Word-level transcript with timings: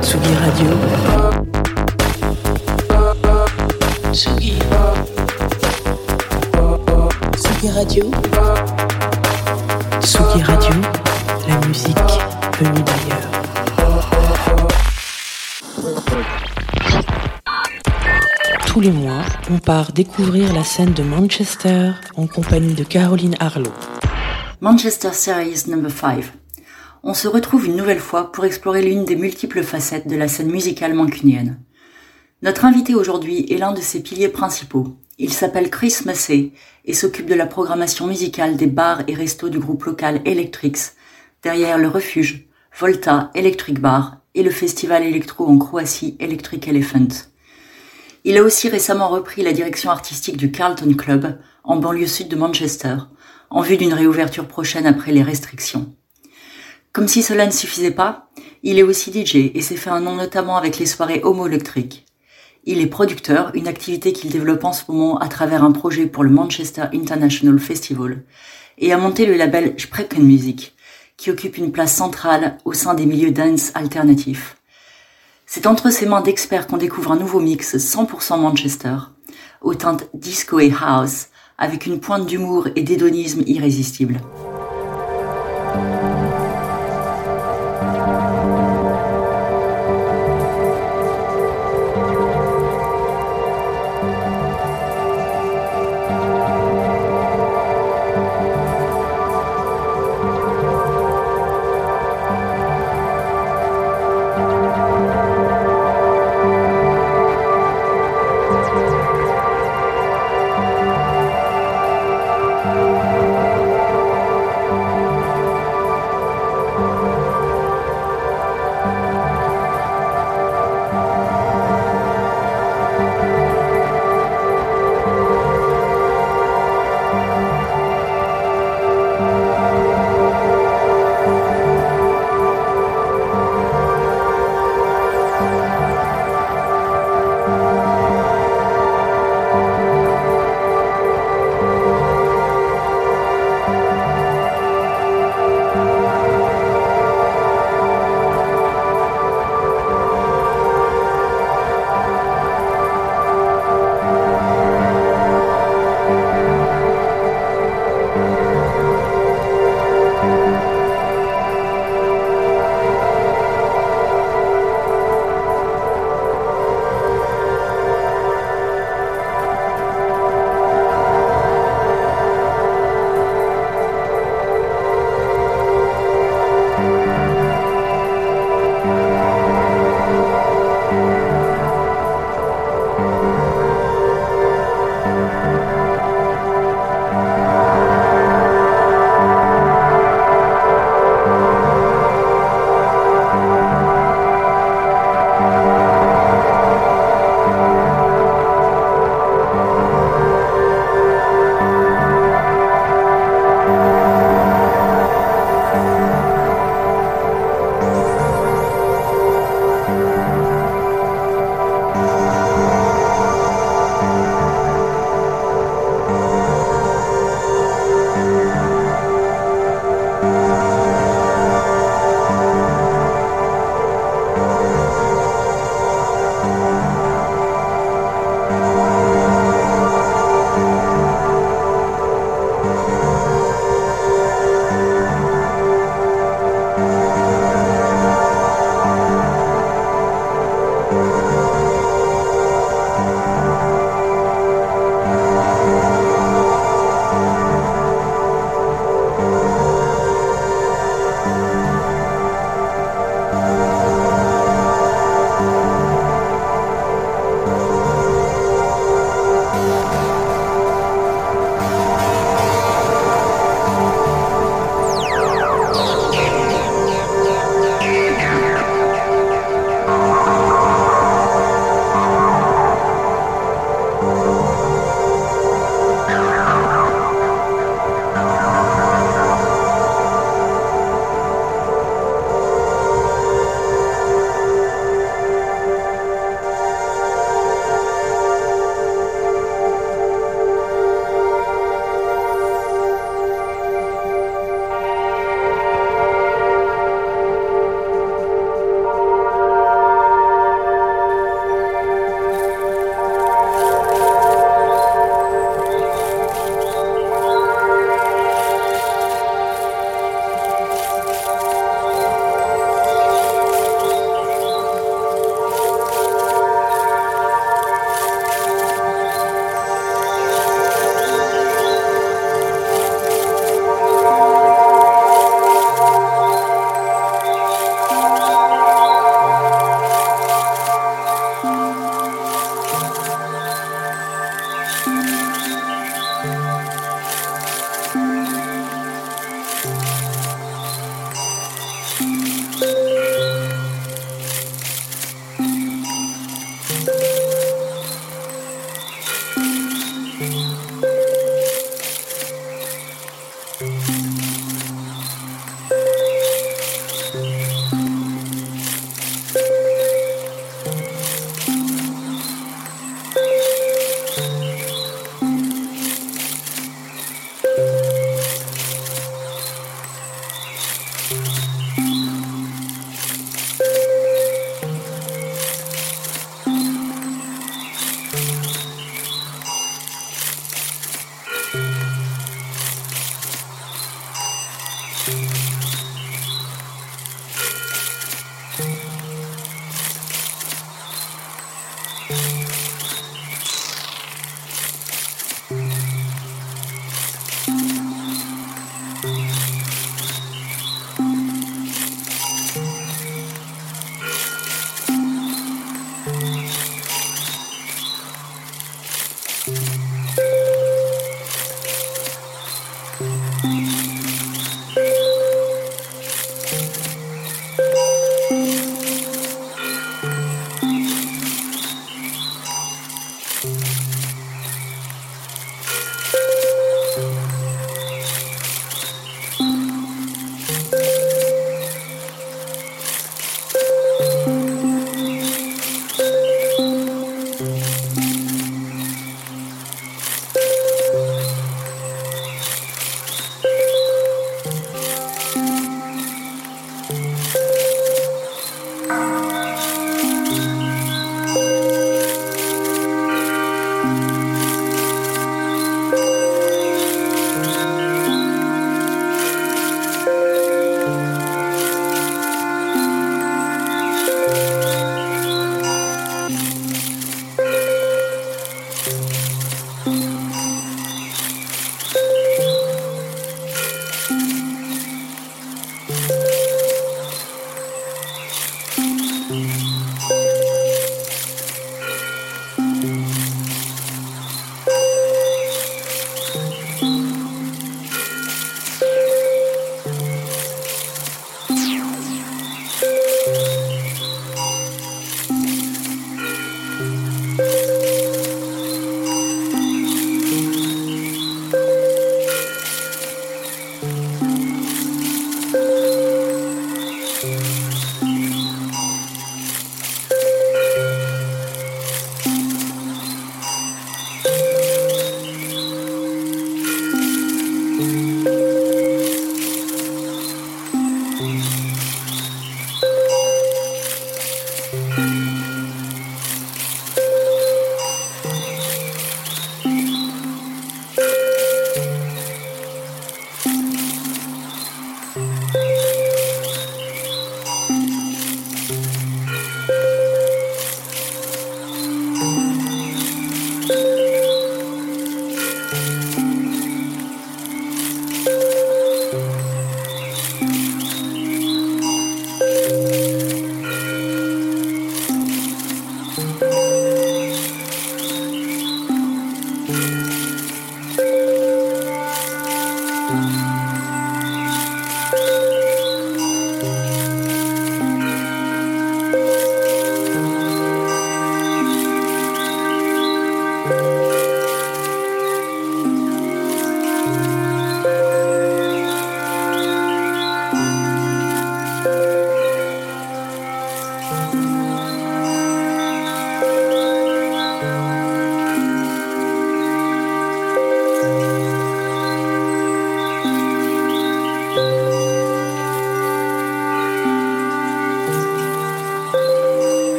Tsugi 0.00 0.34
Radio. 0.40 0.70
Tsugi. 4.12 4.58
Radio. 7.74 8.10
Tsugi 10.00 10.42
Radio. 10.42 10.74
La 11.48 11.56
musique 11.66 12.18
venue 12.58 12.82
d'ailleurs. 12.82 13.34
Tous 18.74 18.80
les 18.80 18.90
mois, 18.90 19.22
on 19.52 19.60
part 19.60 19.92
découvrir 19.92 20.52
la 20.52 20.64
scène 20.64 20.94
de 20.94 21.04
Manchester 21.04 21.92
en 22.16 22.26
compagnie 22.26 22.74
de 22.74 22.82
Caroline 22.82 23.36
Harlow. 23.38 23.70
Manchester 24.60 25.12
Series 25.12 25.62
No. 25.68 25.88
5. 25.88 26.24
On 27.04 27.14
se 27.14 27.28
retrouve 27.28 27.66
une 27.66 27.76
nouvelle 27.76 28.00
fois 28.00 28.32
pour 28.32 28.44
explorer 28.44 28.82
l'une 28.82 29.04
des 29.04 29.14
multiples 29.14 29.62
facettes 29.62 30.08
de 30.08 30.16
la 30.16 30.26
scène 30.26 30.50
musicale 30.50 30.92
mancunienne. 30.92 31.60
Notre 32.42 32.64
invité 32.64 32.96
aujourd'hui 32.96 33.46
est 33.48 33.58
l'un 33.58 33.72
de 33.72 33.80
ses 33.80 34.02
piliers 34.02 34.28
principaux. 34.28 34.96
Il 35.18 35.32
s'appelle 35.32 35.70
Chris 35.70 35.98
Massey 36.04 36.50
et 36.84 36.94
s'occupe 36.94 37.26
de 37.26 37.36
la 37.36 37.46
programmation 37.46 38.08
musicale 38.08 38.56
des 38.56 38.66
bars 38.66 39.02
et 39.06 39.14
restos 39.14 39.50
du 39.50 39.60
groupe 39.60 39.84
local 39.84 40.20
Electrics, 40.24 40.94
derrière 41.44 41.78
le 41.78 41.86
refuge, 41.86 42.48
Volta 42.76 43.30
Electric 43.36 43.78
Bar 43.78 44.16
et 44.34 44.42
le 44.42 44.50
festival 44.50 45.04
électro 45.04 45.46
en 45.46 45.58
Croatie 45.58 46.16
Electric 46.18 46.66
Elephant. 46.66 47.33
Il 48.26 48.38
a 48.38 48.42
aussi 48.42 48.70
récemment 48.70 49.10
repris 49.10 49.42
la 49.42 49.52
direction 49.52 49.90
artistique 49.90 50.38
du 50.38 50.50
Carlton 50.50 50.94
Club, 50.94 51.38
en 51.62 51.76
banlieue 51.76 52.06
sud 52.06 52.28
de 52.28 52.36
Manchester, 52.36 52.96
en 53.50 53.60
vue 53.60 53.76
d'une 53.76 53.92
réouverture 53.92 54.48
prochaine 54.48 54.86
après 54.86 55.12
les 55.12 55.22
restrictions. 55.22 55.94
Comme 56.92 57.06
si 57.06 57.22
cela 57.22 57.44
ne 57.44 57.50
suffisait 57.50 57.90
pas, 57.90 58.30
il 58.62 58.78
est 58.78 58.82
aussi 58.82 59.12
DJ 59.12 59.50
et 59.54 59.60
s'est 59.60 59.76
fait 59.76 59.90
un 59.90 60.00
nom 60.00 60.16
notamment 60.16 60.56
avec 60.56 60.78
les 60.78 60.86
soirées 60.86 61.20
Homo. 61.22 61.46
Il 62.64 62.80
est 62.80 62.86
producteur, 62.86 63.50
une 63.52 63.68
activité 63.68 64.14
qu'il 64.14 64.30
développe 64.30 64.64
en 64.64 64.72
ce 64.72 64.84
moment 64.88 65.18
à 65.18 65.28
travers 65.28 65.62
un 65.62 65.72
projet 65.72 66.06
pour 66.06 66.24
le 66.24 66.30
Manchester 66.30 66.84
International 66.94 67.58
Festival, 67.58 68.22
et 68.78 68.94
a 68.94 68.96
monté 68.96 69.26
le 69.26 69.34
label 69.34 69.74
Spreckenmusik, 69.76 70.74
qui 71.18 71.30
occupe 71.30 71.58
une 71.58 71.72
place 71.72 71.94
centrale 71.94 72.56
au 72.64 72.72
sein 72.72 72.94
des 72.94 73.04
milieux 73.04 73.32
dance 73.32 73.70
alternatifs. 73.74 74.56
C'est 75.56 75.68
entre 75.68 75.90
ses 75.90 76.06
mains 76.06 76.20
d'experts 76.20 76.66
qu'on 76.66 76.78
découvre 76.78 77.12
un 77.12 77.16
nouveau 77.16 77.38
mix 77.38 77.76
100% 77.76 78.40
Manchester, 78.40 78.96
aux 79.60 79.76
teintes 79.76 80.08
disco 80.12 80.58
et 80.58 80.72
house, 80.82 81.26
avec 81.58 81.86
une 81.86 82.00
pointe 82.00 82.26
d'humour 82.26 82.66
et 82.74 82.82
d'hédonisme 82.82 83.44
irrésistible. 83.46 84.20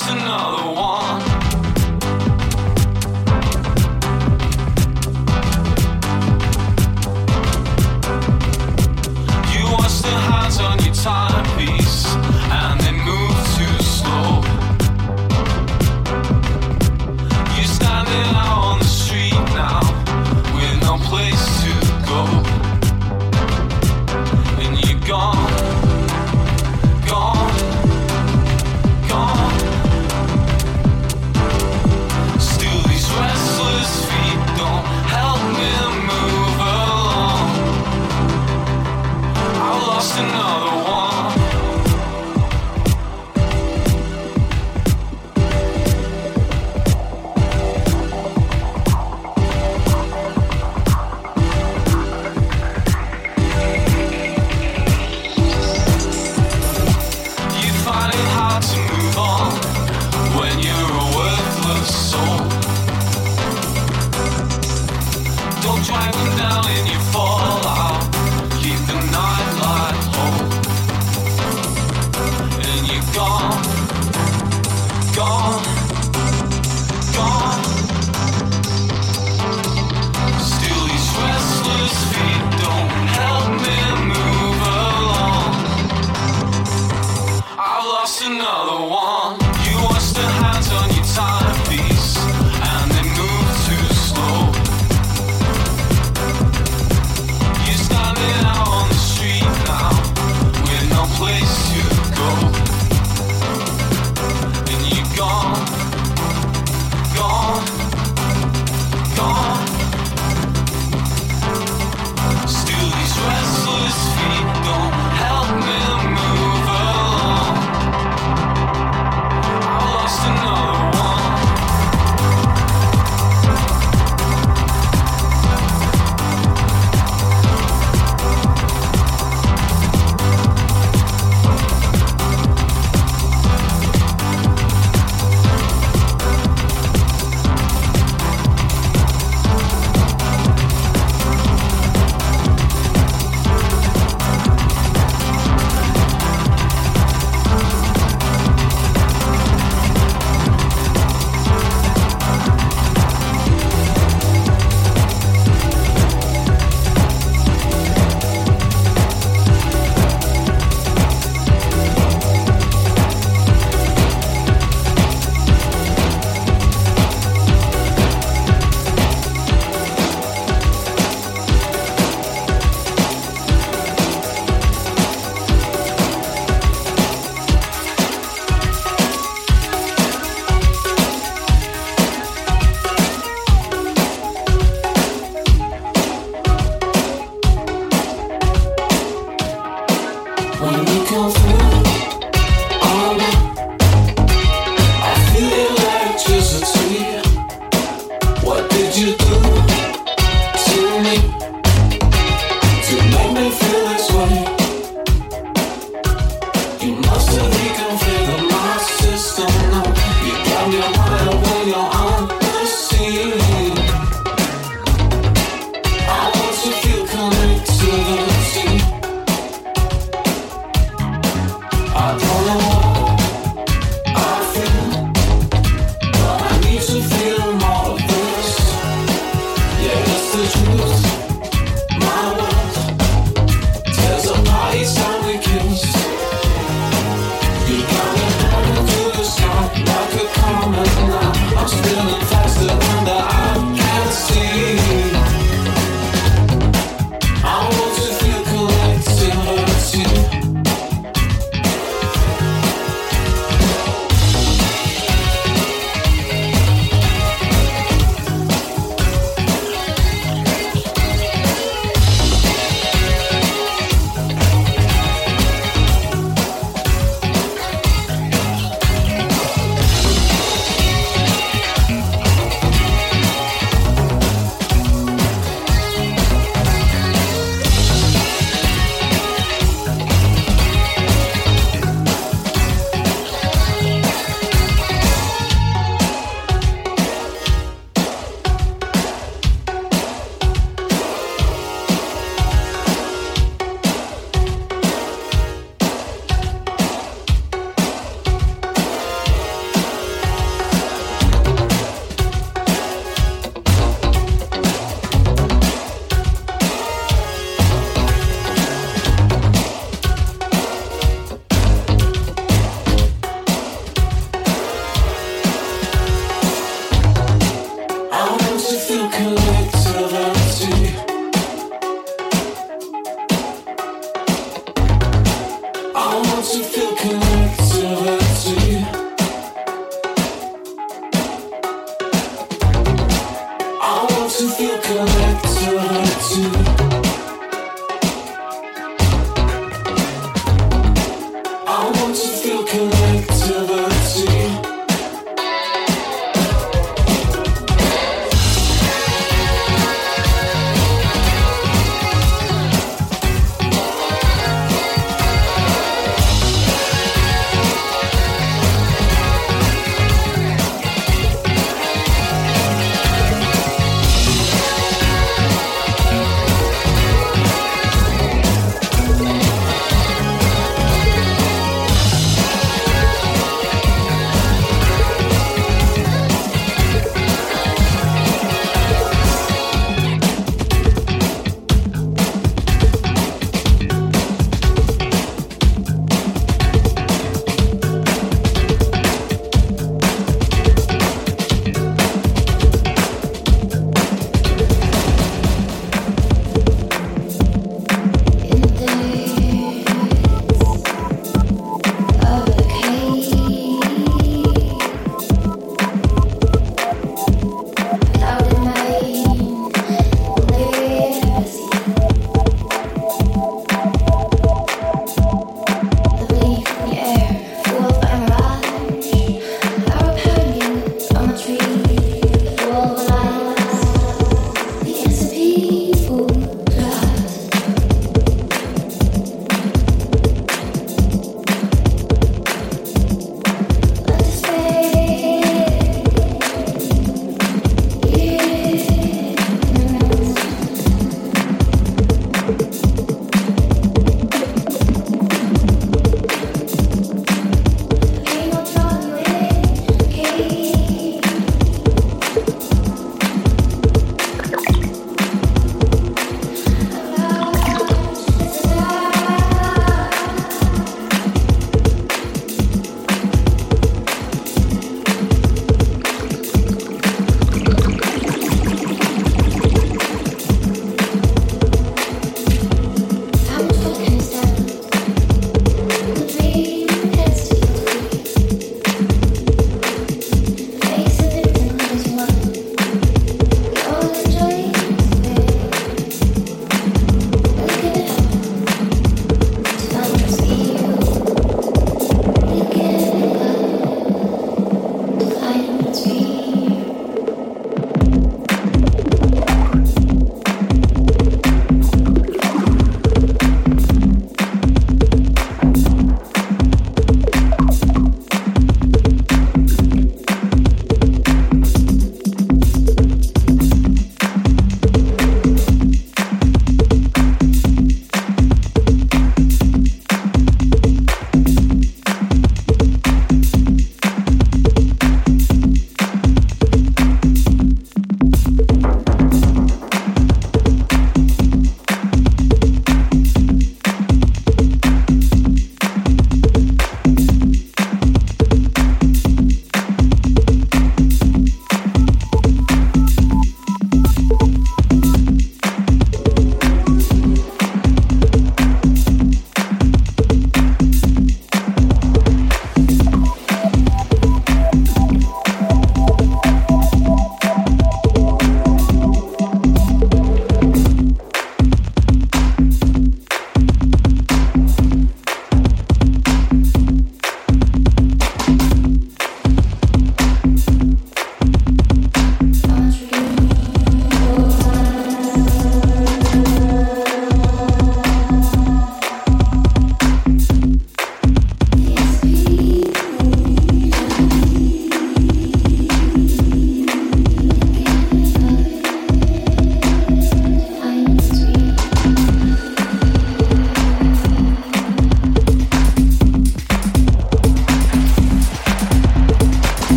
personal. 0.00 0.49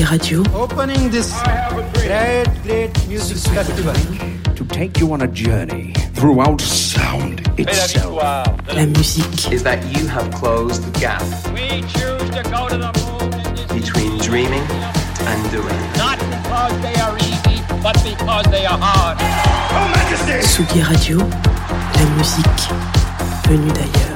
Tsugi 0.00 0.10
Radio. 0.10 0.42
Opening 0.54 1.10
this 1.10 1.30
great, 1.92 2.46
great 2.62 3.08
music 3.08 3.36
festival. 3.52 3.94
To 4.54 4.64
take 4.64 4.98
you 4.98 5.12
on 5.12 5.20
a 5.22 5.26
journey 5.26 5.92
throughout 6.14 6.60
sound 6.60 7.40
itself. 7.58 8.16
La 8.16 8.86
musique. 8.86 9.52
Is 9.52 9.62
that 9.62 9.78
you 9.94 10.06
have 10.06 10.30
closed 10.32 10.84
the 10.84 10.98
gap 11.00 11.22
We 11.52 11.82
choose 11.92 12.30
to 12.30 12.42
go 12.50 12.68
to 12.68 12.78
the 12.78 12.92
moon 13.00 13.30
between 13.78 14.16
dreaming 14.18 14.64
and 15.28 15.50
doing. 15.50 15.80
not 15.96 16.18
because 16.18 16.74
they 16.80 16.94
are 17.00 17.16
easy, 17.18 17.60
but 17.82 17.96
because 18.02 18.46
they 18.50 18.64
are 18.64 18.78
hard. 18.80 19.18
Tsugi 20.42 20.82
Radio. 20.88 21.18
La 21.18 22.04
musique 22.16 22.72
venue 23.48 23.72
d'ailleurs. 23.72 24.09